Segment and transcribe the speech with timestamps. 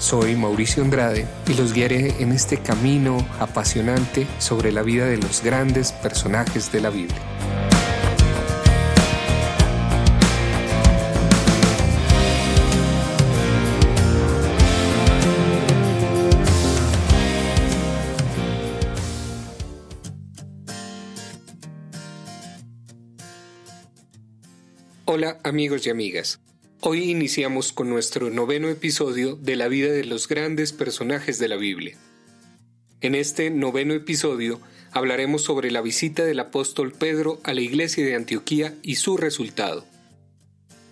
[0.00, 5.44] Soy Mauricio Andrade y los guiaré en este camino apasionante sobre la vida de los
[5.44, 7.20] grandes personajes de la Biblia.
[25.04, 26.40] Hola amigos y amigas.
[26.82, 31.56] Hoy iniciamos con nuestro noveno episodio de la vida de los grandes personajes de la
[31.56, 31.98] Biblia.
[33.02, 38.14] En este noveno episodio hablaremos sobre la visita del apóstol Pedro a la iglesia de
[38.14, 39.84] Antioquía y su resultado.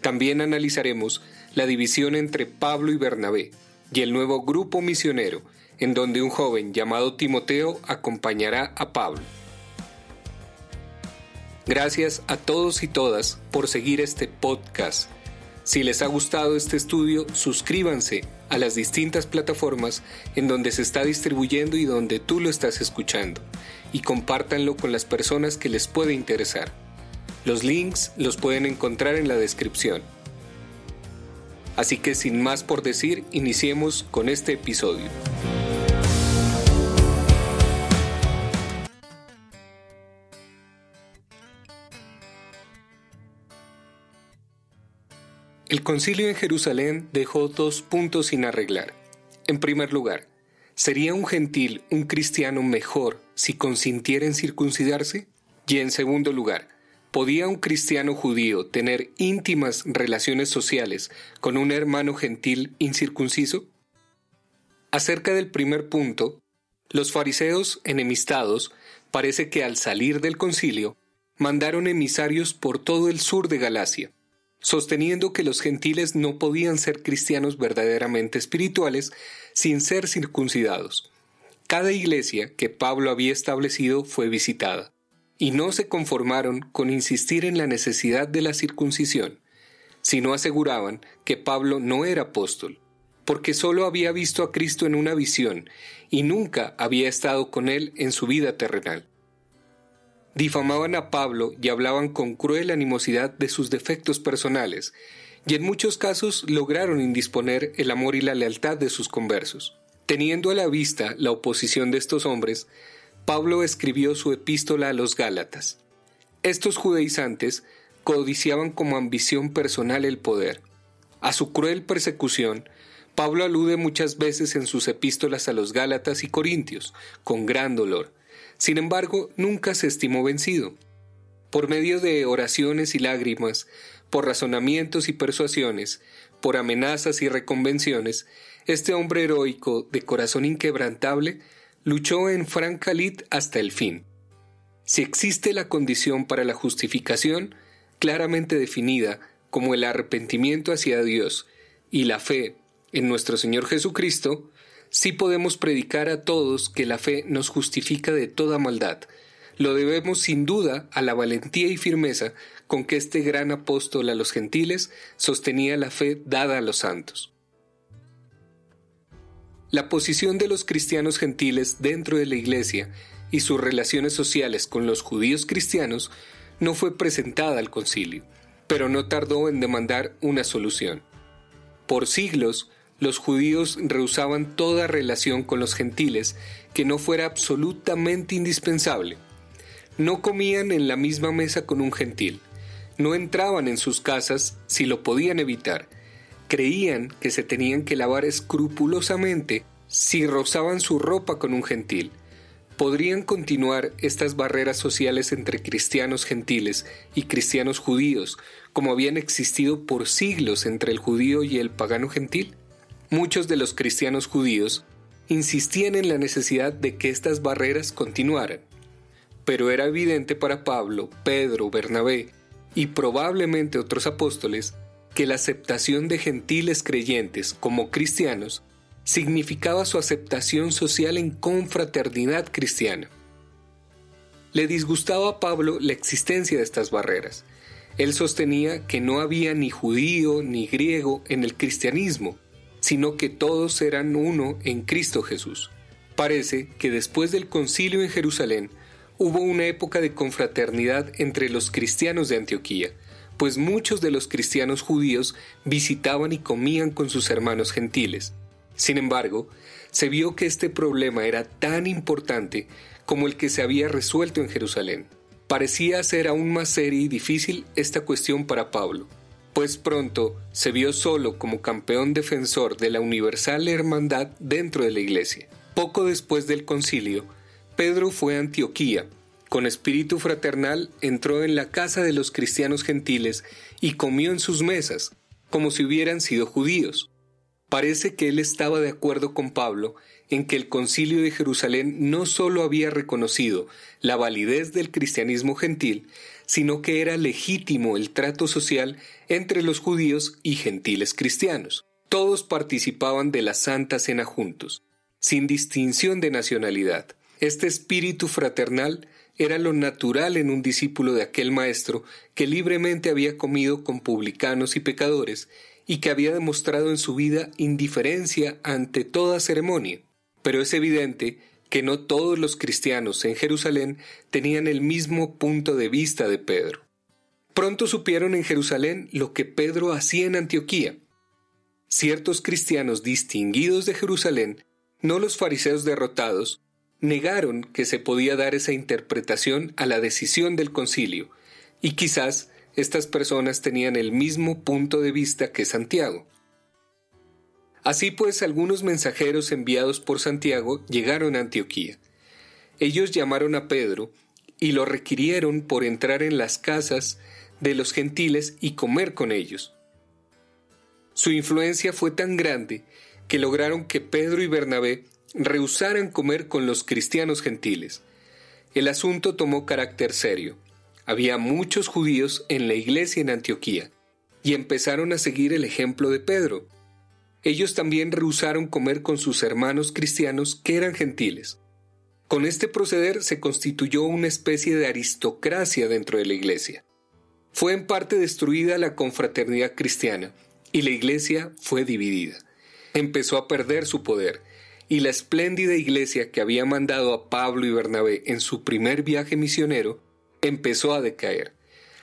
[0.03, 1.22] También analizaremos
[1.55, 3.53] la división entre Pablo y Bernabé
[3.91, 5.41] y el nuevo grupo misionero,
[5.78, 9.22] en donde un joven llamado Timoteo acompañará a Pablo.
[11.64, 15.09] Gracias a todos y todas por seguir este podcast
[15.69, 20.02] si les ha gustado este estudio, suscríbanse a las distintas plataformas
[20.34, 23.42] en donde se está distribuyendo y donde tú lo estás escuchando,
[23.92, 26.72] y compártanlo con las personas que les puede interesar.
[27.44, 30.00] Los links los pueden encontrar en la descripción.
[31.77, 35.05] Así que sin más por decir, iniciemos con este episodio.
[45.69, 48.94] El concilio en Jerusalén dejó dos puntos sin arreglar.
[49.47, 50.26] En primer lugar,
[50.75, 55.28] ¿sería un gentil un cristiano mejor si consintiera en circuncidarse?
[55.66, 56.69] Y en segundo lugar,
[57.10, 63.66] ¿podía un cristiano judío tener íntimas relaciones sociales con un hermano gentil incircunciso?
[64.91, 66.41] Acerca del primer punto,
[66.88, 68.72] los fariseos enemistados
[69.10, 70.97] parece que al salir del concilio
[71.37, 74.12] mandaron emisarios por todo el sur de Galacia
[74.60, 79.12] sosteniendo que los gentiles no podían ser cristianos verdaderamente espirituales
[79.54, 81.10] sin ser circuncidados.
[81.66, 84.92] Cada iglesia que Pablo había establecido fue visitada,
[85.38, 89.38] y no se conformaron con insistir en la necesidad de la circuncisión,
[90.02, 92.78] sino aseguraban que Pablo no era apóstol,
[93.25, 95.69] porque sólo había visto a Cristo en una visión
[96.10, 99.06] y nunca había estado con él en su vida terrenal
[100.38, 104.94] difamaban a Pablo y hablaban con cruel animosidad de sus defectos personales,
[105.49, 109.76] y en muchos casos lograron indisponer el amor y la lealtad de sus conversos.
[110.06, 112.69] Teniendo a la vista la oposición de estos hombres,
[113.25, 115.81] Pablo escribió su epístola a los Gálatas.
[116.44, 117.65] Estos judaizantes
[118.05, 120.62] codiciaban como ambición personal el poder.
[121.20, 122.69] A su cruel persecución,
[123.16, 126.94] Pablo alude muchas veces en sus epístolas a los Gálatas y Corintios,
[127.25, 128.12] con gran dolor,
[128.58, 130.74] sin embargo, nunca se estimó vencido.
[131.50, 133.66] Por medio de oraciones y lágrimas,
[134.10, 136.02] por razonamientos y persuasiones,
[136.41, 138.26] por amenazas y reconvenciones,
[138.66, 141.41] este hombre heroico de corazón inquebrantable
[141.84, 144.04] luchó en franca lid hasta el fin.
[144.84, 147.54] Si existe la condición para la justificación,
[147.98, 149.20] claramente definida
[149.50, 151.46] como el arrepentimiento hacia Dios
[151.90, 152.56] y la fe
[152.92, 154.50] en nuestro Señor Jesucristo,
[154.91, 159.00] sí podemos predicar a todos que la fe nos justifica de toda maldad.
[159.56, 162.32] Lo debemos sin duda a la valentía y firmeza
[162.66, 167.32] con que este gran apóstol a los gentiles sostenía la fe dada a los santos.
[169.71, 172.91] La posición de los cristianos gentiles dentro de la Iglesia
[173.31, 176.10] y sus relaciones sociales con los judíos cristianos
[176.60, 178.25] no fue presentada al concilio,
[178.67, 181.02] pero no tardó en demandar una solución.
[181.87, 182.70] Por siglos,
[183.00, 186.37] los judíos rehusaban toda relación con los gentiles
[186.75, 189.17] que no fuera absolutamente indispensable.
[189.97, 192.41] No comían en la misma mesa con un gentil,
[192.99, 195.89] no entraban en sus casas si lo podían evitar,
[196.49, 202.11] creían que se tenían que lavar escrupulosamente si rozaban su ropa con un gentil.
[202.77, 208.39] ¿Podrían continuar estas barreras sociales entre cristianos gentiles y cristianos judíos
[208.73, 212.55] como habían existido por siglos entre el judío y el pagano gentil?
[213.10, 214.84] Muchos de los cristianos judíos
[215.28, 218.60] insistían en la necesidad de que estas barreras continuaran.
[219.44, 222.31] Pero era evidente para Pablo, Pedro, Bernabé
[222.75, 224.75] y probablemente otros apóstoles
[225.14, 228.62] que la aceptación de gentiles creyentes como cristianos
[229.05, 233.08] significaba su aceptación social en confraternidad cristiana.
[234.52, 237.44] Le disgustaba a Pablo la existencia de estas barreras.
[237.96, 242.38] Él sostenía que no había ni judío ni griego en el cristianismo,
[242.88, 245.69] sino que todos eran uno en Cristo Jesús.
[246.17, 248.70] Parece que después del concilio en Jerusalén
[249.19, 252.88] hubo una época de confraternidad entre los cristianos de Antioquía,
[253.37, 255.35] pues muchos de los cristianos judíos
[255.67, 258.32] visitaban y comían con sus hermanos gentiles.
[258.75, 259.50] Sin embargo,
[259.90, 262.69] se vio que este problema era tan importante
[263.05, 265.08] como el que se había resuelto en Jerusalén.
[265.46, 269.06] Parecía ser aún más seria y difícil esta cuestión para Pablo,
[269.53, 275.00] pues pronto se vio solo como campeón defensor de la universal hermandad dentro de la
[275.00, 275.49] iglesia.
[275.75, 277.25] Poco después del concilio,
[277.77, 279.06] Pedro fue a Antioquía,
[279.49, 283.45] con espíritu fraternal entró en la casa de los cristianos gentiles
[283.81, 285.12] y comió en sus mesas,
[285.49, 287.11] como si hubieran sido judíos.
[287.69, 289.95] Parece que él estaba de acuerdo con Pablo
[290.31, 293.67] en que el concilio de Jerusalén no sólo había reconocido
[294.00, 296.09] la validez del cristianismo gentil,
[296.49, 298.97] sino que era legítimo el trato social
[299.29, 301.85] entre los judíos y gentiles cristianos.
[302.09, 304.83] Todos participaban de la Santa Cena juntos,
[305.21, 307.06] sin distinción de nacionalidad.
[307.39, 309.06] Este espíritu fraternal
[309.37, 312.03] era lo natural en un discípulo de aquel maestro
[312.35, 315.50] que libremente había comido con publicanos y pecadores
[315.87, 320.00] y que había demostrado en su vida indiferencia ante toda ceremonia.
[320.43, 323.99] Pero es evidente que no todos los cristianos en Jerusalén
[324.31, 326.81] tenían el mismo punto de vista de Pedro.
[327.55, 330.97] Pronto supieron en Jerusalén lo que Pedro hacía en Antioquía.
[331.88, 334.65] Ciertos cristianos distinguidos de Jerusalén,
[335.00, 336.61] no los fariseos derrotados,
[337.00, 341.31] negaron que se podía dar esa interpretación a la decisión del concilio,
[341.81, 346.26] y quizás estas personas tenían el mismo punto de vista que Santiago.
[347.82, 351.98] Así pues, algunos mensajeros enviados por Santiago llegaron a Antioquía.
[352.80, 354.12] Ellos llamaron a Pedro
[354.60, 357.19] y lo requirieron por entrar en las casas
[357.60, 359.75] de los gentiles y comer con ellos.
[361.14, 362.84] Su influencia fue tan grande
[363.26, 365.04] que lograron que Pedro y Bernabé
[365.34, 368.02] rehusaran comer con los cristianos gentiles.
[368.75, 370.56] El asunto tomó carácter serio.
[371.04, 373.90] Había muchos judíos en la iglesia en Antioquía,
[374.42, 376.66] y empezaron a seguir el ejemplo de Pedro.
[377.43, 381.58] Ellos también rehusaron comer con sus hermanos cristianos que eran gentiles.
[382.26, 386.85] Con este proceder se constituyó una especie de aristocracia dentro de la iglesia.
[387.52, 390.35] Fue en parte destruida la confraternidad cristiana,
[390.73, 392.37] y la iglesia fue dividida.
[392.93, 394.43] Empezó a perder su poder,
[394.88, 399.37] y la espléndida iglesia que había mandado a Pablo y Bernabé en su primer viaje
[399.37, 400.02] misionero
[400.40, 401.55] empezó a decaer.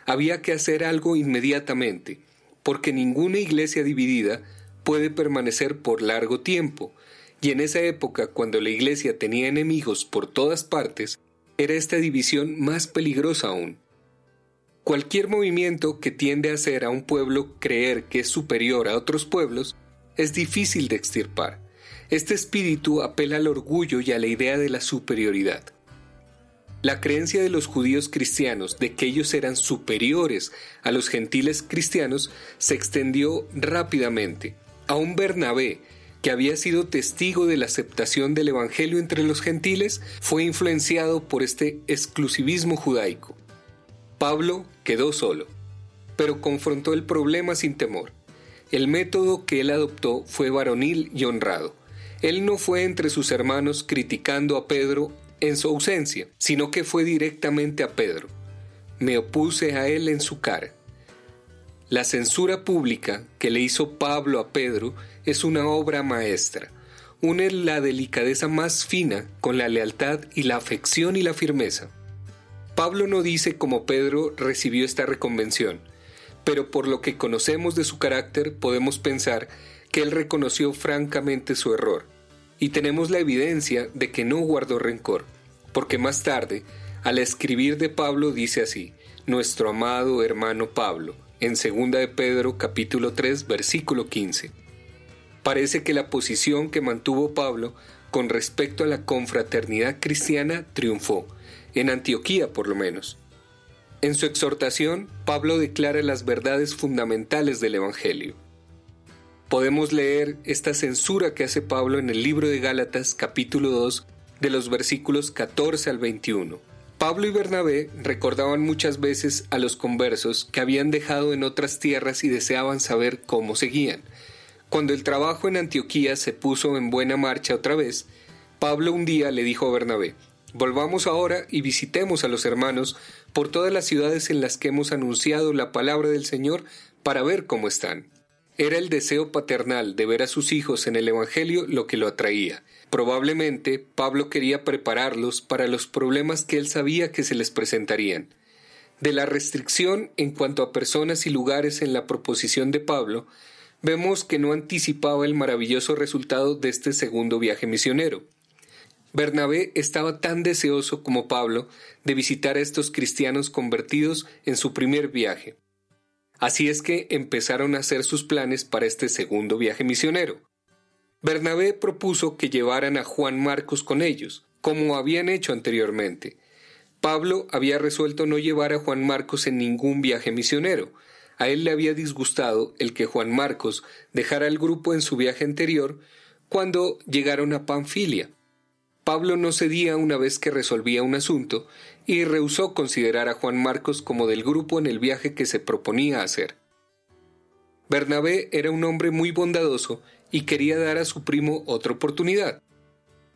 [0.06, 2.20] Había que hacer algo inmediatamente,
[2.64, 4.44] porque ninguna iglesia dividida
[4.86, 6.94] puede permanecer por largo tiempo,
[7.42, 11.20] y en esa época, cuando la iglesia tenía enemigos por todas partes,
[11.58, 13.78] era esta división más peligrosa aún.
[14.84, 19.26] Cualquier movimiento que tiende a hacer a un pueblo creer que es superior a otros
[19.26, 19.76] pueblos
[20.16, 21.60] es difícil de extirpar.
[22.10, 25.64] Este espíritu apela al orgullo y a la idea de la superioridad.
[26.84, 30.52] La creencia de los judíos cristianos de que ellos eran superiores
[30.84, 34.56] a los gentiles cristianos se extendió rápidamente.
[34.88, 35.80] A un Bernabé,
[36.22, 41.42] que había sido testigo de la aceptación del Evangelio entre los gentiles, fue influenciado por
[41.42, 43.36] este exclusivismo judaico.
[44.20, 45.48] Pablo quedó solo,
[46.16, 48.12] pero confrontó el problema sin temor.
[48.72, 51.76] El método que él adoptó fue varonil y honrado.
[52.22, 55.12] Él no fue entre sus hermanos criticando a Pedro
[55.42, 58.28] en su ausencia, sino que fue directamente a Pedro.
[59.00, 60.74] Me opuse a él en su cara.
[61.88, 66.72] La censura pública que le hizo Pablo a Pedro es una obra maestra.
[67.22, 71.92] Une la delicadeza más fina con la lealtad y la afección y la firmeza.
[72.74, 75.80] Pablo no dice cómo Pedro recibió esta reconvención,
[76.44, 79.48] pero por lo que conocemos de su carácter podemos pensar
[79.92, 82.08] que él reconoció francamente su error
[82.60, 85.24] y tenemos la evidencia de que no guardó rencor,
[85.72, 86.64] porque más tarde,
[87.04, 88.94] al escribir de Pablo dice así,
[89.28, 94.52] nuestro amado hermano Pablo, en 2 de Pedro capítulo 3 versículo 15.
[95.44, 97.76] Parece que la posición que mantuvo Pablo
[98.12, 101.28] con respecto a la confraternidad cristiana triunfó,
[101.74, 103.18] en Antioquía por lo menos.
[104.02, 108.36] En su exhortación, Pablo declara las verdades fundamentales del Evangelio
[109.50, 114.06] podemos leer esta censura que hace Pablo en el libro de Gálatas capítulo 2
[114.42, 116.60] de los versículos 14 al 21.
[116.98, 122.24] Pablo y Bernabé recordaban muchas veces a los conversos que habían dejado en otras tierras
[122.24, 124.02] y deseaban saber cómo seguían.
[124.70, 128.08] Cuando el trabajo en Antioquía se puso en buena marcha otra vez,
[128.60, 130.16] Pablo un día le dijo a Bernabé,
[130.54, 132.96] Volvamos ahora y visitemos a los hermanos
[133.34, 136.64] por todas las ciudades en las que hemos anunciado la palabra del Señor
[137.04, 138.08] para ver cómo están.
[138.58, 142.08] Era el deseo paternal de ver a sus hijos en el Evangelio lo que lo
[142.08, 142.64] atraía.
[142.90, 148.34] Probablemente Pablo quería prepararlos para los problemas que él sabía que se les presentarían.
[149.02, 153.28] De la restricción en cuanto a personas y lugares en la proposición de Pablo,
[153.82, 158.24] vemos que no anticipaba el maravilloso resultado de este segundo viaje misionero.
[159.14, 161.68] Bernabé estaba tan deseoso como Pablo
[162.04, 165.56] de visitar a estos cristianos convertidos en su primer viaje.
[166.40, 170.42] Así es que empezaron a hacer sus planes para este segundo viaje misionero.
[171.26, 176.38] Bernabé propuso que llevaran a Juan Marcos con ellos, como habían hecho anteriormente.
[177.02, 180.94] Pablo había resuelto no llevar a Juan Marcos en ningún viaje misionero.
[181.40, 185.46] A él le había disgustado el que Juan Marcos dejara el grupo en su viaje
[185.46, 186.00] anterior
[186.48, 188.30] cuando llegaron a Panfilia.
[189.04, 191.66] Pablo no cedía una vez que resolvía un asunto
[192.06, 196.22] y rehusó considerar a Juan Marcos como del grupo en el viaje que se proponía
[196.22, 196.56] hacer.
[197.90, 202.62] Bernabé era un hombre muy bondadoso y quería dar a su primo otra oportunidad.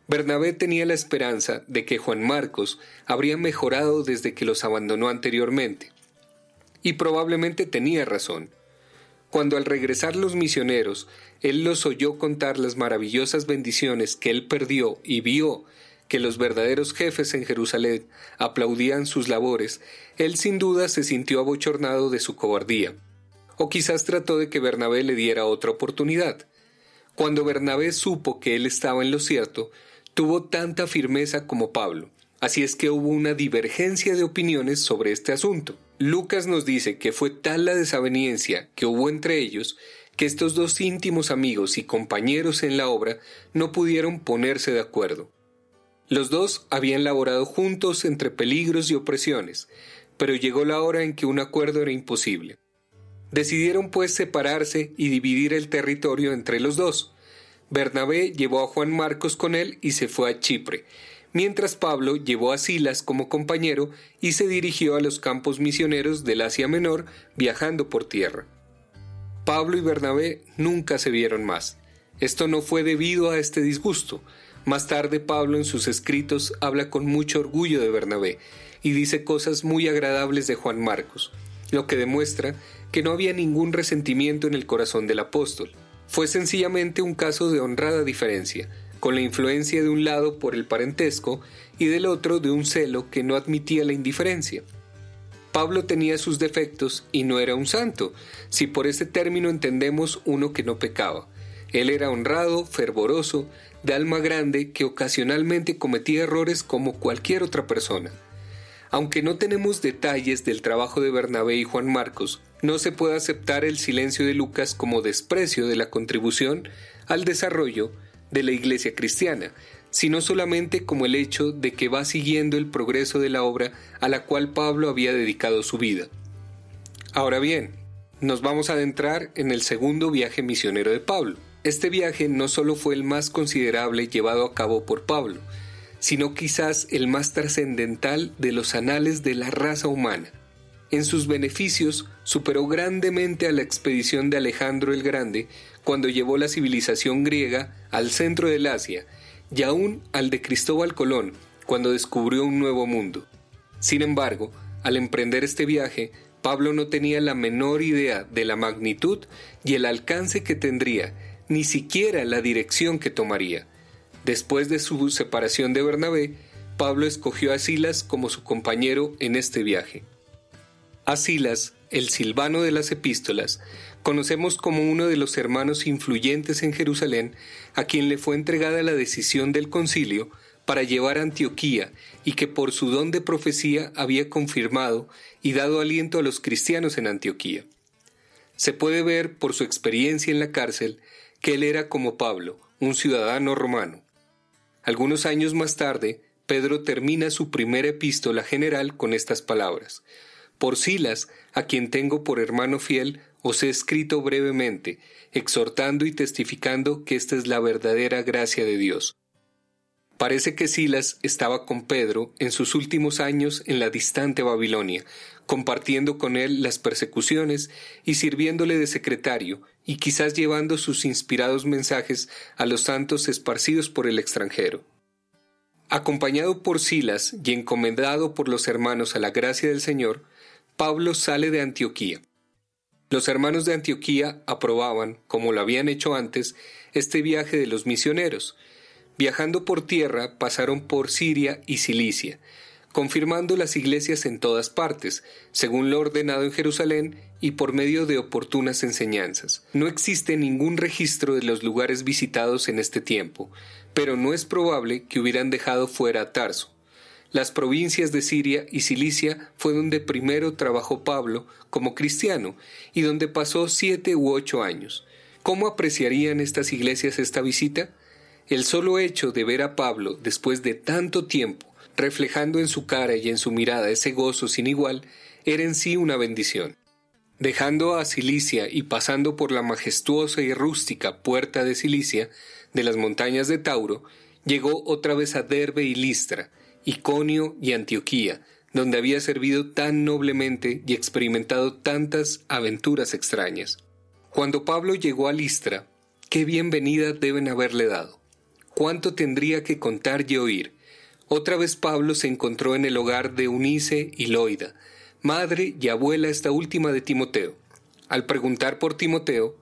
[0.08, 5.92] Bernabé tenía la esperanza de que Juan Marcos habría mejorado desde que los abandonó anteriormente.
[6.82, 8.50] Y probablemente tenía razón.
[9.30, 11.06] Cuando al regresar los misioneros,
[11.40, 15.64] él los oyó contar las maravillosas bendiciones que él perdió y vio
[16.10, 18.04] que los verdaderos jefes en Jerusalén
[18.36, 19.80] aplaudían sus labores,
[20.18, 22.94] él sin duda se sintió abochornado de su cobardía.
[23.56, 26.48] O quizás trató de que Bernabé le diera otra oportunidad.
[27.14, 29.70] Cuando Bernabé supo que él estaba en lo cierto,
[30.14, 32.10] tuvo tanta firmeza como Pablo.
[32.40, 35.76] Así es que hubo una divergencia de opiniones sobre este asunto.
[35.98, 39.76] Lucas nos dice que fue tal la desaveniencia que hubo entre ellos
[40.16, 43.18] que estos dos íntimos amigos y compañeros en la obra
[43.52, 45.30] no pudieron ponerse de acuerdo.
[46.08, 49.68] Los dos habían laborado juntos entre peligros y opresiones,
[50.16, 52.58] pero llegó la hora en que un acuerdo era imposible.
[53.32, 57.12] Decidieron pues separarse y dividir el territorio entre los dos.
[57.70, 60.84] Bernabé llevó a Juan Marcos con él y se fue a Chipre,
[61.32, 66.40] mientras Pablo llevó a Silas como compañero y se dirigió a los campos misioneros del
[66.40, 67.06] Asia Menor
[67.36, 68.46] viajando por tierra.
[69.44, 71.78] Pablo y Bernabé nunca se vieron más.
[72.18, 74.20] Esto no fue debido a este disgusto.
[74.64, 78.38] Más tarde Pablo en sus escritos habla con mucho orgullo de Bernabé
[78.82, 81.32] y dice cosas muy agradables de Juan Marcos,
[81.70, 82.54] lo que demuestra
[82.90, 85.70] que no había ningún resentimiento en el corazón del apóstol.
[86.08, 88.68] Fue sencillamente un caso de honrada diferencia,
[88.98, 91.40] con la influencia de un lado por el parentesco
[91.78, 94.62] y del otro de un celo que no admitía la indiferencia.
[95.52, 98.12] Pablo tenía sus defectos y no era un santo,
[98.50, 101.26] si por ese término entendemos uno que no pecaba.
[101.72, 103.48] Él era honrado, fervoroso,
[103.82, 108.12] de alma grande, que ocasionalmente cometía errores como cualquier otra persona.
[108.90, 113.64] Aunque no tenemos detalles del trabajo de Bernabé y Juan Marcos, no se puede aceptar
[113.64, 116.68] el silencio de Lucas como desprecio de la contribución
[117.06, 117.92] al desarrollo
[118.30, 119.52] de la Iglesia cristiana,
[119.90, 124.08] sino solamente como el hecho de que va siguiendo el progreso de la obra a
[124.08, 126.08] la cual Pablo había dedicado su vida.
[127.12, 127.72] Ahora bien,
[128.20, 131.36] nos vamos a adentrar en el segundo viaje misionero de Pablo.
[131.64, 135.40] Este viaje no solo fue el más considerable llevado a cabo por Pablo,
[135.98, 140.30] sino quizás el más trascendental de los anales de la raza humana.
[140.90, 145.46] En sus beneficios superó grandemente a la expedición de Alejandro el Grande
[145.84, 149.06] cuando llevó la civilización griega al centro del Asia
[149.54, 151.32] y aún al de Cristóbal Colón
[151.64, 153.24] cuando descubrió un nuevo mundo.
[153.78, 154.50] Sin embargo,
[154.82, 156.10] al emprender este viaje,
[156.42, 159.26] Pablo no tenía la menor idea de la magnitud
[159.62, 161.14] y el alcance que tendría,
[161.48, 163.66] ni siquiera la dirección que tomaría.
[164.24, 166.34] Después de su separación de Bernabé,
[166.76, 170.02] Pablo escogió a Silas como su compañero en este viaje.
[171.10, 173.58] A Silas, el silvano de las epístolas,
[174.04, 177.34] conocemos como uno de los hermanos influyentes en Jerusalén,
[177.74, 180.30] a quien le fue entregada la decisión del concilio
[180.66, 181.90] para llevar a Antioquía
[182.24, 185.08] y que por su don de profecía había confirmado
[185.42, 187.64] y dado aliento a los cristianos en Antioquía.
[188.54, 191.00] Se puede ver por su experiencia en la cárcel
[191.40, 194.00] que él era como Pablo, un ciudadano romano.
[194.84, 200.04] Algunos años más tarde, Pedro termina su primera epístola general con estas palabras.
[200.60, 204.98] Por Silas, a quien tengo por hermano fiel, os he escrito brevemente,
[205.32, 209.16] exhortando y testificando que esta es la verdadera gracia de Dios.
[210.18, 215.06] Parece que Silas estaba con Pedro en sus últimos años en la distante Babilonia,
[215.46, 217.70] compartiendo con él las persecuciones
[218.04, 224.06] y sirviéndole de secretario, y quizás llevando sus inspirados mensajes a los santos esparcidos por
[224.06, 224.84] el extranjero.
[225.88, 230.22] Acompañado por Silas y encomendado por los hermanos a la gracia del Señor,
[230.80, 232.22] Pablo sale de Antioquía.
[233.10, 236.54] Los hermanos de Antioquía aprobaban, como lo habían hecho antes,
[236.94, 238.56] este viaje de los misioneros.
[239.18, 242.40] Viajando por tierra pasaron por Siria y Cilicia,
[242.92, 245.22] confirmando las iglesias en todas partes,
[245.52, 249.66] según lo ordenado en Jerusalén y por medio de oportunas enseñanzas.
[249.74, 253.50] No existe ningún registro de los lugares visitados en este tiempo,
[253.92, 256.72] pero no es probable que hubieran dejado fuera a Tarso.
[257.32, 262.56] Las provincias de Siria y Cilicia fue donde primero trabajó Pablo como cristiano
[262.92, 265.06] y donde pasó siete u ocho años.
[265.44, 267.90] ¿Cómo apreciarían estas iglesias esta visita?
[268.48, 273.14] El solo hecho de ver a Pablo después de tanto tiempo, reflejando en su cara
[273.14, 275.02] y en su mirada ese gozo sin igual,
[275.44, 276.76] era en sí una bendición.
[277.38, 282.28] Dejando a Cilicia y pasando por la majestuosa y rústica puerta de Cilicia,
[282.74, 284.02] de las montañas de Tauro,
[284.44, 286.50] llegó otra vez a Derbe y Listra,
[286.84, 293.78] Iconio y Antioquía, donde había servido tan noblemente y experimentado tantas aventuras extrañas.
[294.30, 295.86] Cuando Pablo llegó a Listra,
[296.28, 298.20] qué bienvenida deben haberle dado.
[298.74, 300.72] Cuánto tendría que contar y oír.
[301.26, 304.74] Otra vez Pablo se encontró en el hogar de Unice y Loida,
[305.22, 307.56] madre y abuela esta última de Timoteo.
[308.08, 309.56] Al preguntar por Timoteo,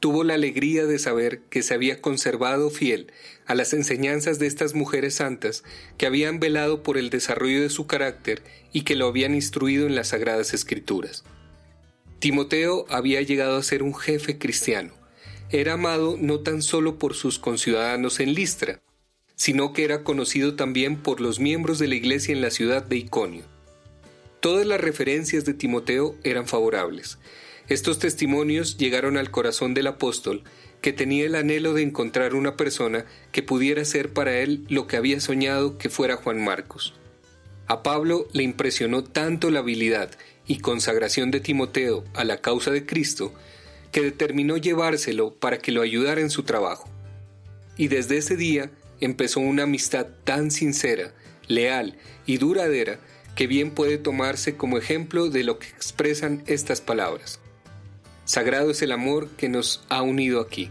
[0.00, 3.12] tuvo la alegría de saber que se había conservado fiel
[3.46, 5.64] a las enseñanzas de estas mujeres santas
[5.98, 9.94] que habían velado por el desarrollo de su carácter y que lo habían instruido en
[9.94, 11.24] las sagradas escrituras.
[12.18, 14.92] Timoteo había llegado a ser un jefe cristiano.
[15.50, 18.80] Era amado no tan solo por sus conciudadanos en Listra,
[19.34, 22.96] sino que era conocido también por los miembros de la iglesia en la ciudad de
[22.96, 23.44] Iconio.
[24.40, 27.18] Todas las referencias de Timoteo eran favorables,
[27.68, 30.42] estos testimonios llegaron al corazón del apóstol,
[30.82, 34.96] que tenía el anhelo de encontrar una persona que pudiera ser para él lo que
[34.96, 36.92] había soñado que fuera Juan Marcos.
[37.68, 40.10] A Pablo le impresionó tanto la habilidad
[40.46, 43.32] y consagración de Timoteo a la causa de Cristo,
[43.92, 46.88] que determinó llevárselo para que lo ayudara en su trabajo.
[47.76, 51.14] Y desde ese día empezó una amistad tan sincera,
[51.46, 52.98] leal y duradera
[53.36, 57.41] que bien puede tomarse como ejemplo de lo que expresan estas palabras.
[58.24, 60.70] Sagrado es el amor que nos ha unido aquí.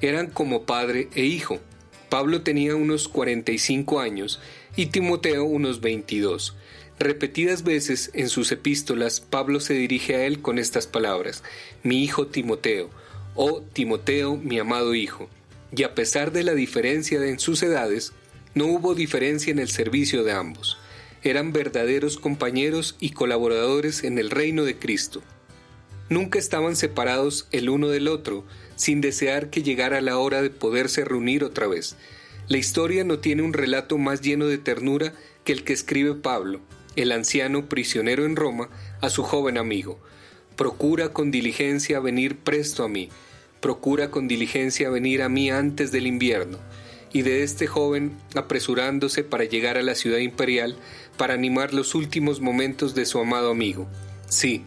[0.00, 1.60] Eran como padre e hijo.
[2.08, 4.40] Pablo tenía unos 45 años
[4.76, 6.56] y Timoteo unos 22.
[6.98, 11.44] Repetidas veces en sus epístolas Pablo se dirige a él con estas palabras,
[11.82, 12.90] mi hijo Timoteo,
[13.34, 15.28] oh Timoteo, mi amado hijo.
[15.76, 18.12] Y a pesar de la diferencia en sus edades,
[18.54, 20.78] no hubo diferencia en el servicio de ambos.
[21.22, 25.22] Eran verdaderos compañeros y colaboradores en el reino de Cristo.
[26.08, 28.44] Nunca estaban separados el uno del otro,
[28.76, 31.96] sin desear que llegara la hora de poderse reunir otra vez.
[32.48, 35.12] La historia no tiene un relato más lleno de ternura
[35.44, 36.60] que el que escribe Pablo,
[36.96, 38.70] el anciano prisionero en Roma,
[39.02, 40.00] a su joven amigo.
[40.56, 43.10] Procura con diligencia venir presto a mí,
[43.60, 46.58] procura con diligencia venir a mí antes del invierno.
[47.12, 50.76] Y de este joven apresurándose para llegar a la ciudad imperial
[51.16, 53.88] para animar los últimos momentos de su amado amigo.
[54.28, 54.64] Sí,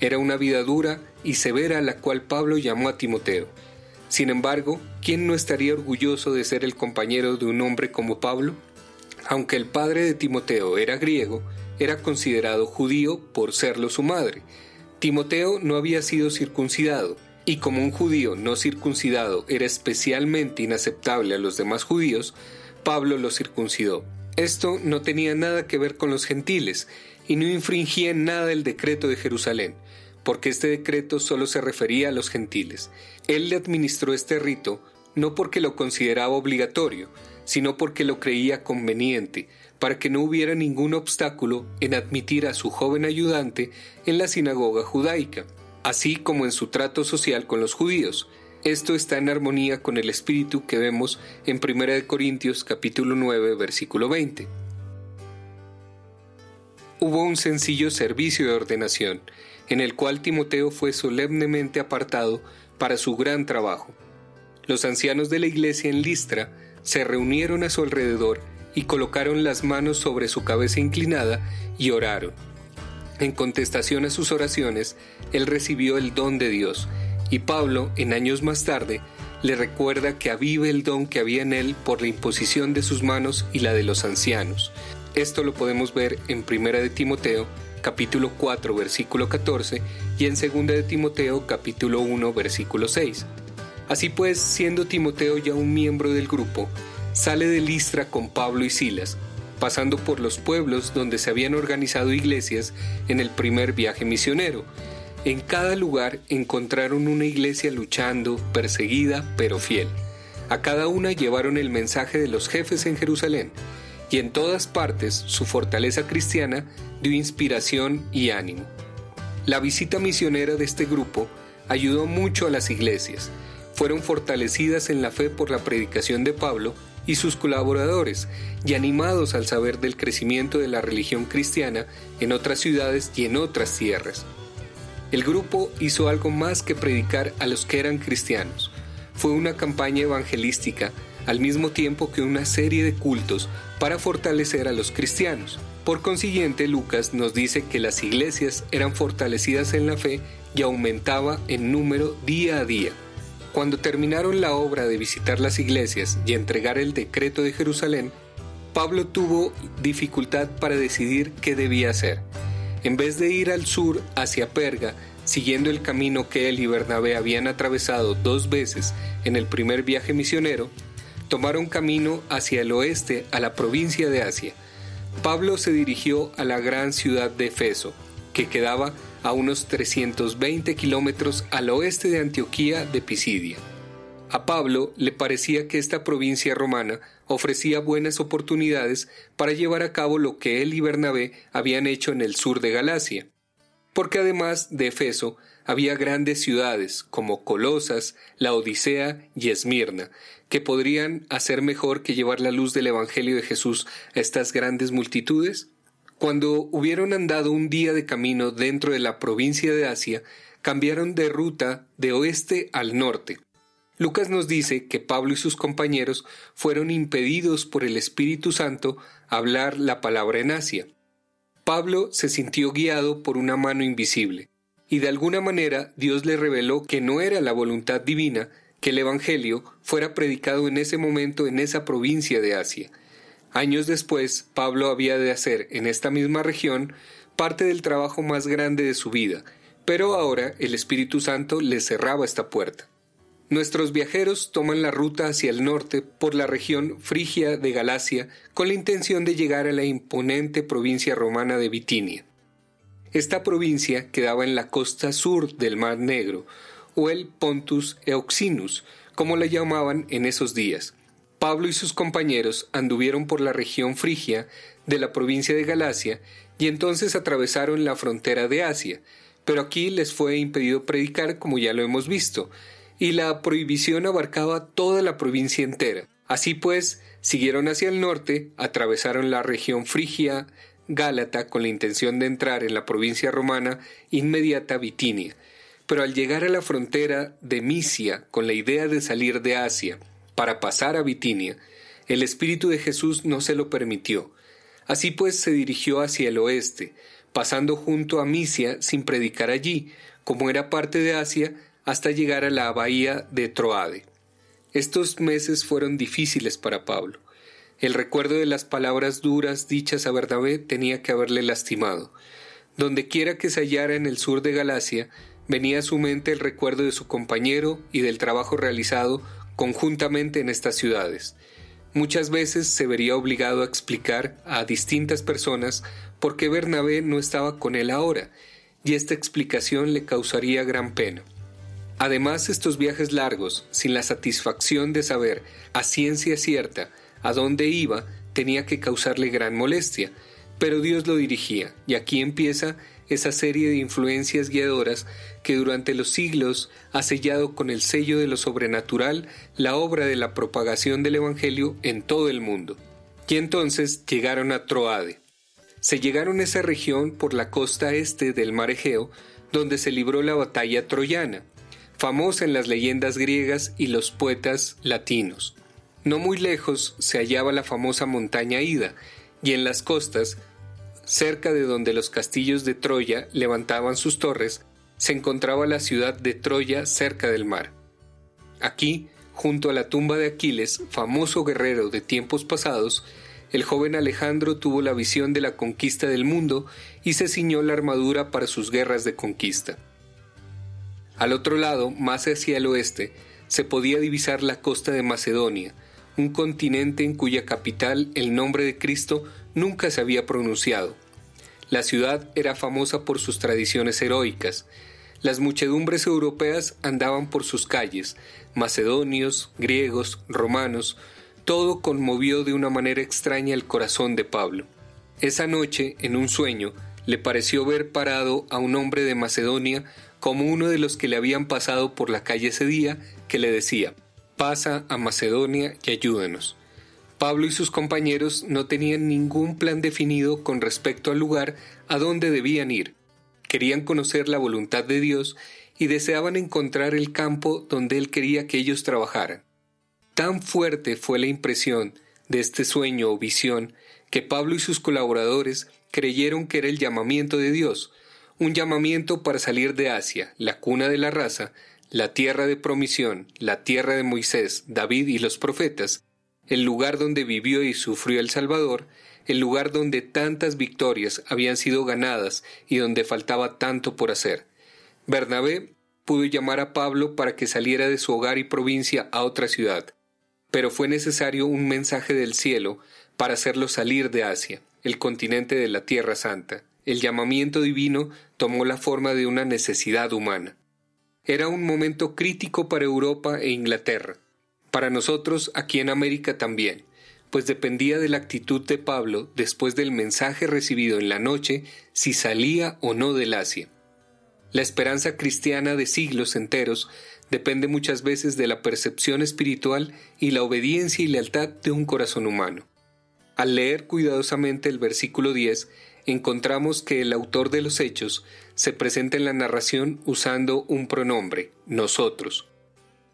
[0.00, 3.48] era una vida dura y severa la cual Pablo llamó a Timoteo.
[4.08, 8.54] Sin embargo, ¿quién no estaría orgulloso de ser el compañero de un hombre como Pablo?
[9.26, 11.42] Aunque el padre de Timoteo era griego,
[11.78, 14.42] era considerado judío por serlo su madre.
[14.98, 21.38] Timoteo no había sido circuncidado, y como un judío no circuncidado era especialmente inaceptable a
[21.38, 22.34] los demás judíos,
[22.84, 24.04] Pablo lo circuncidó.
[24.36, 26.88] Esto no tenía nada que ver con los gentiles,
[27.26, 29.74] y no infringía en nada el decreto de Jerusalén,
[30.22, 32.90] porque este decreto solo se refería a los gentiles.
[33.26, 34.80] Él le administró este rito
[35.14, 37.08] no porque lo consideraba obligatorio,
[37.44, 42.70] sino porque lo creía conveniente, para que no hubiera ningún obstáculo en admitir a su
[42.70, 43.70] joven ayudante
[44.06, 45.44] en la sinagoga judaica,
[45.82, 48.28] así como en su trato social con los judíos.
[48.64, 54.08] Esto está en armonía con el espíritu que vemos en 1 Corintios capítulo 9 versículo
[54.08, 54.48] 20
[57.04, 59.20] hubo un sencillo servicio de ordenación,
[59.68, 62.42] en el cual Timoteo fue solemnemente apartado
[62.78, 63.92] para su gran trabajo.
[64.66, 68.40] Los ancianos de la iglesia en Listra se reunieron a su alrededor
[68.74, 71.40] y colocaron las manos sobre su cabeza inclinada
[71.78, 72.32] y oraron.
[73.20, 74.96] En contestación a sus oraciones,
[75.32, 76.88] él recibió el don de Dios,
[77.30, 79.00] y Pablo, en años más tarde,
[79.42, 83.02] le recuerda que avive el don que había en él por la imposición de sus
[83.02, 84.72] manos y la de los ancianos,
[85.14, 87.46] esto lo podemos ver en Primera de Timoteo,
[87.84, 89.82] capítulo 4, versículo 14,
[90.18, 93.26] y en 2 de Timoteo, capítulo 1, versículo 6.
[93.90, 96.66] Así pues, siendo Timoteo ya un miembro del grupo,
[97.12, 99.18] sale de Listra con Pablo y Silas,
[99.60, 102.72] pasando por los pueblos donde se habían organizado iglesias
[103.08, 104.64] en el primer viaje misionero.
[105.26, 109.88] En cada lugar encontraron una iglesia luchando, perseguida, pero fiel.
[110.48, 113.52] A cada una llevaron el mensaje de los jefes en Jerusalén,
[114.14, 116.64] y en todas partes su fortaleza cristiana
[117.02, 118.62] dio inspiración y ánimo.
[119.44, 121.26] La visita misionera de este grupo
[121.66, 123.32] ayudó mucho a las iglesias.
[123.74, 126.74] Fueron fortalecidas en la fe por la predicación de Pablo
[127.08, 128.28] y sus colaboradores,
[128.64, 131.86] y animados al saber del crecimiento de la religión cristiana
[132.20, 134.24] en otras ciudades y en otras tierras.
[135.10, 138.70] El grupo hizo algo más que predicar a los que eran cristianos.
[139.12, 140.92] Fue una campaña evangelística
[141.26, 145.58] al mismo tiempo que una serie de cultos para fortalecer a los cristianos.
[145.84, 150.20] Por consiguiente, Lucas nos dice que las iglesias eran fortalecidas en la fe
[150.54, 152.90] y aumentaba en número día a día.
[153.52, 158.12] Cuando terminaron la obra de visitar las iglesias y entregar el decreto de Jerusalén,
[158.72, 162.20] Pablo tuvo dificultad para decidir qué debía hacer.
[162.82, 167.16] En vez de ir al sur hacia Perga, siguiendo el camino que él y Bernabé
[167.16, 168.92] habían atravesado dos veces
[169.24, 170.68] en el primer viaje misionero,
[171.28, 174.54] tomaron camino hacia el oeste a la provincia de Asia.
[175.22, 177.94] Pablo se dirigió a la gran ciudad de Efeso,
[178.32, 183.56] que quedaba a unos 320 kilómetros al oeste de Antioquía de Pisidia.
[184.30, 190.18] A Pablo le parecía que esta provincia romana ofrecía buenas oportunidades para llevar a cabo
[190.18, 193.28] lo que él y Bernabé habían hecho en el sur de Galacia,
[193.94, 200.10] porque además de Efeso había grandes ciudades como Colosas, la Odisea y Esmirna,
[200.50, 204.90] que podrían hacer mejor que llevar la luz del Evangelio de Jesús a estas grandes
[204.90, 205.68] multitudes?
[206.18, 210.22] Cuando hubieron andado un día de camino dentro de la provincia de Asia,
[210.60, 213.38] cambiaron de ruta de oeste al norte.
[213.96, 218.96] Lucas nos dice que Pablo y sus compañeros fueron impedidos por el Espíritu Santo
[219.28, 220.86] hablar la palabra en Asia.
[221.64, 224.50] Pablo se sintió guiado por una mano invisible,
[224.86, 228.50] y de alguna manera Dios le reveló que no era la voluntad divina
[228.80, 232.90] que el Evangelio fuera predicado en ese momento en esa provincia de Asia.
[233.50, 236.92] Años después, Pablo había de hacer en esta misma región
[237.34, 239.42] parte del trabajo más grande de su vida,
[239.86, 242.88] pero ahora el Espíritu Santo le cerraba esta puerta.
[243.50, 248.68] Nuestros viajeros toman la ruta hacia el norte por la región frigia de Galacia con
[248.68, 252.24] la intención de llegar a la imponente provincia romana de Bitinia.
[253.12, 256.46] Esta provincia quedaba en la costa sur del Mar Negro,
[256.96, 260.94] o el Pontus Euxinus, como la llamaban en esos días,
[261.44, 264.48] Pablo y sus compañeros anduvieron por la región frigia
[264.86, 266.22] de la provincia de Galacia
[266.56, 269.02] y entonces atravesaron la frontera de Asia,
[269.44, 272.48] pero aquí les fue impedido predicar como ya lo hemos visto,
[272.98, 276.06] y la prohibición abarcaba toda la provincia entera.
[276.26, 280.46] Así pues, siguieron hacia el norte, atravesaron la región frigia
[280.86, 283.80] Gálata con la intención de entrar en la provincia romana
[284.10, 285.34] inmediata Bitinia,
[285.86, 289.98] pero al llegar a la frontera de Misia con la idea de salir de Asia,
[290.34, 291.56] para pasar a Bitinia,
[292.06, 294.30] el Espíritu de Jesús no se lo permitió.
[294.86, 296.92] Así pues se dirigió hacia el oeste,
[297.32, 299.90] pasando junto a Misia sin predicar allí,
[300.22, 301.54] como era parte de Asia,
[301.84, 304.04] hasta llegar a la bahía de Troade.
[304.72, 307.20] Estos meses fueron difíciles para Pablo.
[307.78, 312.12] El recuerdo de las palabras duras dichas a Bernabé tenía que haberle lastimado.
[312.76, 315.10] Donde quiera que se hallara en el sur de Galacia,
[315.46, 319.22] venía a su mente el recuerdo de su compañero y del trabajo realizado
[319.56, 321.36] conjuntamente en estas ciudades.
[321.92, 325.84] Muchas veces se vería obligado a explicar a distintas personas
[326.18, 328.30] por qué Bernabé no estaba con él ahora,
[328.82, 331.22] y esta explicación le causaría gran pena.
[331.98, 336.90] Además, estos viajes largos, sin la satisfacción de saber a ciencia cierta
[337.22, 340.12] a dónde iba, tenía que causarle gran molestia,
[340.58, 342.76] pero Dios lo dirigía, y aquí empieza
[343.08, 345.06] esa serie de influencias guiadoras
[345.42, 350.16] que durante los siglos ha sellado con el sello de lo sobrenatural la obra de
[350.16, 352.76] la propagación del Evangelio en todo el mundo.
[353.28, 355.18] Y entonces llegaron a Troade.
[355.80, 359.10] Se llegaron a esa región por la costa este del mar Egeo,
[359.52, 361.42] donde se libró la batalla troyana,
[362.04, 365.54] famosa en las leyendas griegas y los poetas latinos.
[366.04, 368.94] No muy lejos se hallaba la famosa montaña Ida,
[369.42, 370.36] y en las costas
[371.06, 374.66] cerca de donde los castillos de Troya levantaban sus torres,
[374.98, 377.72] se encontraba la ciudad de Troya cerca del mar.
[378.60, 383.02] Aquí, junto a la tumba de Aquiles, famoso guerrero de tiempos pasados,
[383.50, 386.66] el joven Alejandro tuvo la visión de la conquista del mundo
[387.02, 389.78] y se ciñó la armadura para sus guerras de conquista.
[391.16, 393.12] Al otro lado, más hacia el oeste,
[393.48, 395.74] se podía divisar la costa de Macedonia,
[396.16, 399.24] un continente en cuya capital el nombre de Cristo
[399.54, 400.96] nunca se había pronunciado.
[401.70, 404.66] La ciudad era famosa por sus tradiciones heroicas.
[405.22, 408.16] Las muchedumbres europeas andaban por sus calles,
[408.54, 410.96] macedonios, griegos, romanos,
[411.44, 414.66] todo conmovió de una manera extraña el corazón de Pablo.
[415.20, 416.72] Esa noche, en un sueño,
[417.06, 419.84] le pareció ver parado a un hombre de Macedonia
[420.24, 422.96] como uno de los que le habían pasado por la calle ese día,
[423.28, 423.92] que le decía,
[424.38, 426.56] pasa a Macedonia y ayúdanos.
[427.18, 431.56] Pablo y sus compañeros no tenían ningún plan definido con respecto al lugar
[431.88, 432.94] a donde debían ir.
[433.46, 435.36] Querían conocer la voluntad de Dios
[435.78, 439.42] y deseaban encontrar el campo donde Él quería que ellos trabajaran.
[440.14, 441.98] Tan fuerte fue la impresión
[442.30, 443.74] de este sueño o visión
[444.08, 447.92] que Pablo y sus colaboradores creyeron que era el llamamiento de Dios,
[448.38, 451.52] un llamamiento para salir de Asia, la cuna de la raza,
[451.90, 456.04] la tierra de promisión, la tierra de Moisés, David y los profetas,
[456.46, 458.86] el lugar donde vivió y sufrió el Salvador,
[459.26, 464.46] el lugar donde tantas victorias habían sido ganadas y donde faltaba tanto por hacer.
[465.06, 465.72] Bernabé
[466.04, 469.94] pudo llamar a Pablo para que saliera de su hogar y provincia a otra ciudad
[470.54, 472.78] pero fue necesario un mensaje del cielo
[473.16, 476.62] para hacerlo salir de Asia, el continente de la Tierra Santa.
[476.86, 480.56] El llamamiento divino tomó la forma de una necesidad humana.
[481.24, 484.18] Era un momento crítico para Europa e Inglaterra,
[484.74, 486.84] para nosotros aquí en América también,
[487.30, 492.12] pues dependía de la actitud de Pablo después del mensaje recibido en la noche si
[492.12, 493.68] salía o no del Asia.
[494.50, 496.88] La esperanza cristiana de siglos enteros
[497.30, 502.26] depende muchas veces de la percepción espiritual y la obediencia y lealtad de un corazón
[502.26, 502.66] humano.
[503.36, 505.68] Al leer cuidadosamente el versículo 10,
[506.06, 511.50] encontramos que el autor de los hechos se presenta en la narración usando un pronombre,
[511.66, 512.48] nosotros.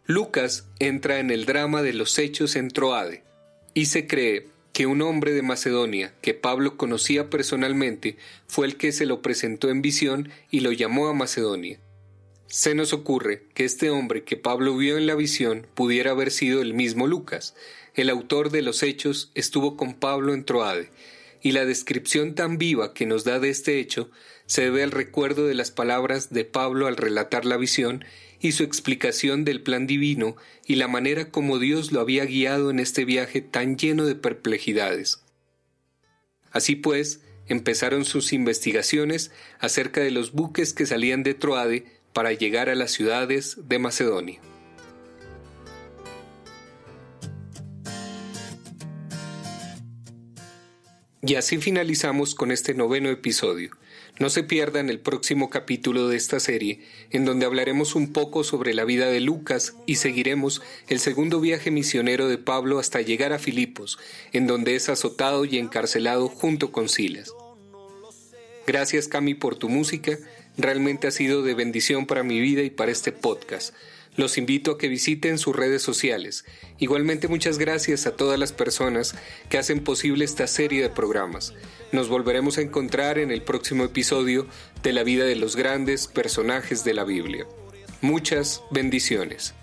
[0.05, 3.23] Lucas entra en el drama de los hechos en Troade,
[3.73, 8.91] y se cree que un hombre de Macedonia que Pablo conocía personalmente fue el que
[8.91, 11.79] se lo presentó en visión y lo llamó a Macedonia.
[12.47, 16.61] Se nos ocurre que este hombre que Pablo vio en la visión pudiera haber sido
[16.61, 17.55] el mismo Lucas.
[17.93, 20.89] El autor de los hechos estuvo con Pablo en Troade,
[21.41, 24.09] y la descripción tan viva que nos da de este hecho
[24.45, 28.03] se debe al recuerdo de las palabras de Pablo al relatar la visión
[28.39, 32.79] y su explicación del plan divino y la manera como Dios lo había guiado en
[32.79, 35.23] este viaje tan lleno de perplejidades.
[36.51, 42.69] Así pues, empezaron sus investigaciones acerca de los buques que salían de Troade para llegar
[42.69, 44.39] a las ciudades de Macedonia.
[51.23, 53.71] Y así finalizamos con este noveno episodio.
[54.19, 56.81] No se pierdan el próximo capítulo de esta serie,
[57.11, 61.71] en donde hablaremos un poco sobre la vida de Lucas y seguiremos el segundo viaje
[61.71, 63.99] misionero de Pablo hasta llegar a Filipos,
[64.33, 67.31] en donde es azotado y encarcelado junto con Silas.
[68.67, 70.17] Gracias Cami por tu música
[70.57, 73.73] Realmente ha sido de bendición para mi vida y para este podcast.
[74.17, 76.45] Los invito a que visiten sus redes sociales.
[76.79, 79.15] Igualmente muchas gracias a todas las personas
[79.49, 81.53] que hacen posible esta serie de programas.
[81.91, 84.47] Nos volveremos a encontrar en el próximo episodio
[84.83, 87.47] de la vida de los grandes personajes de la Biblia.
[88.01, 89.53] Muchas bendiciones.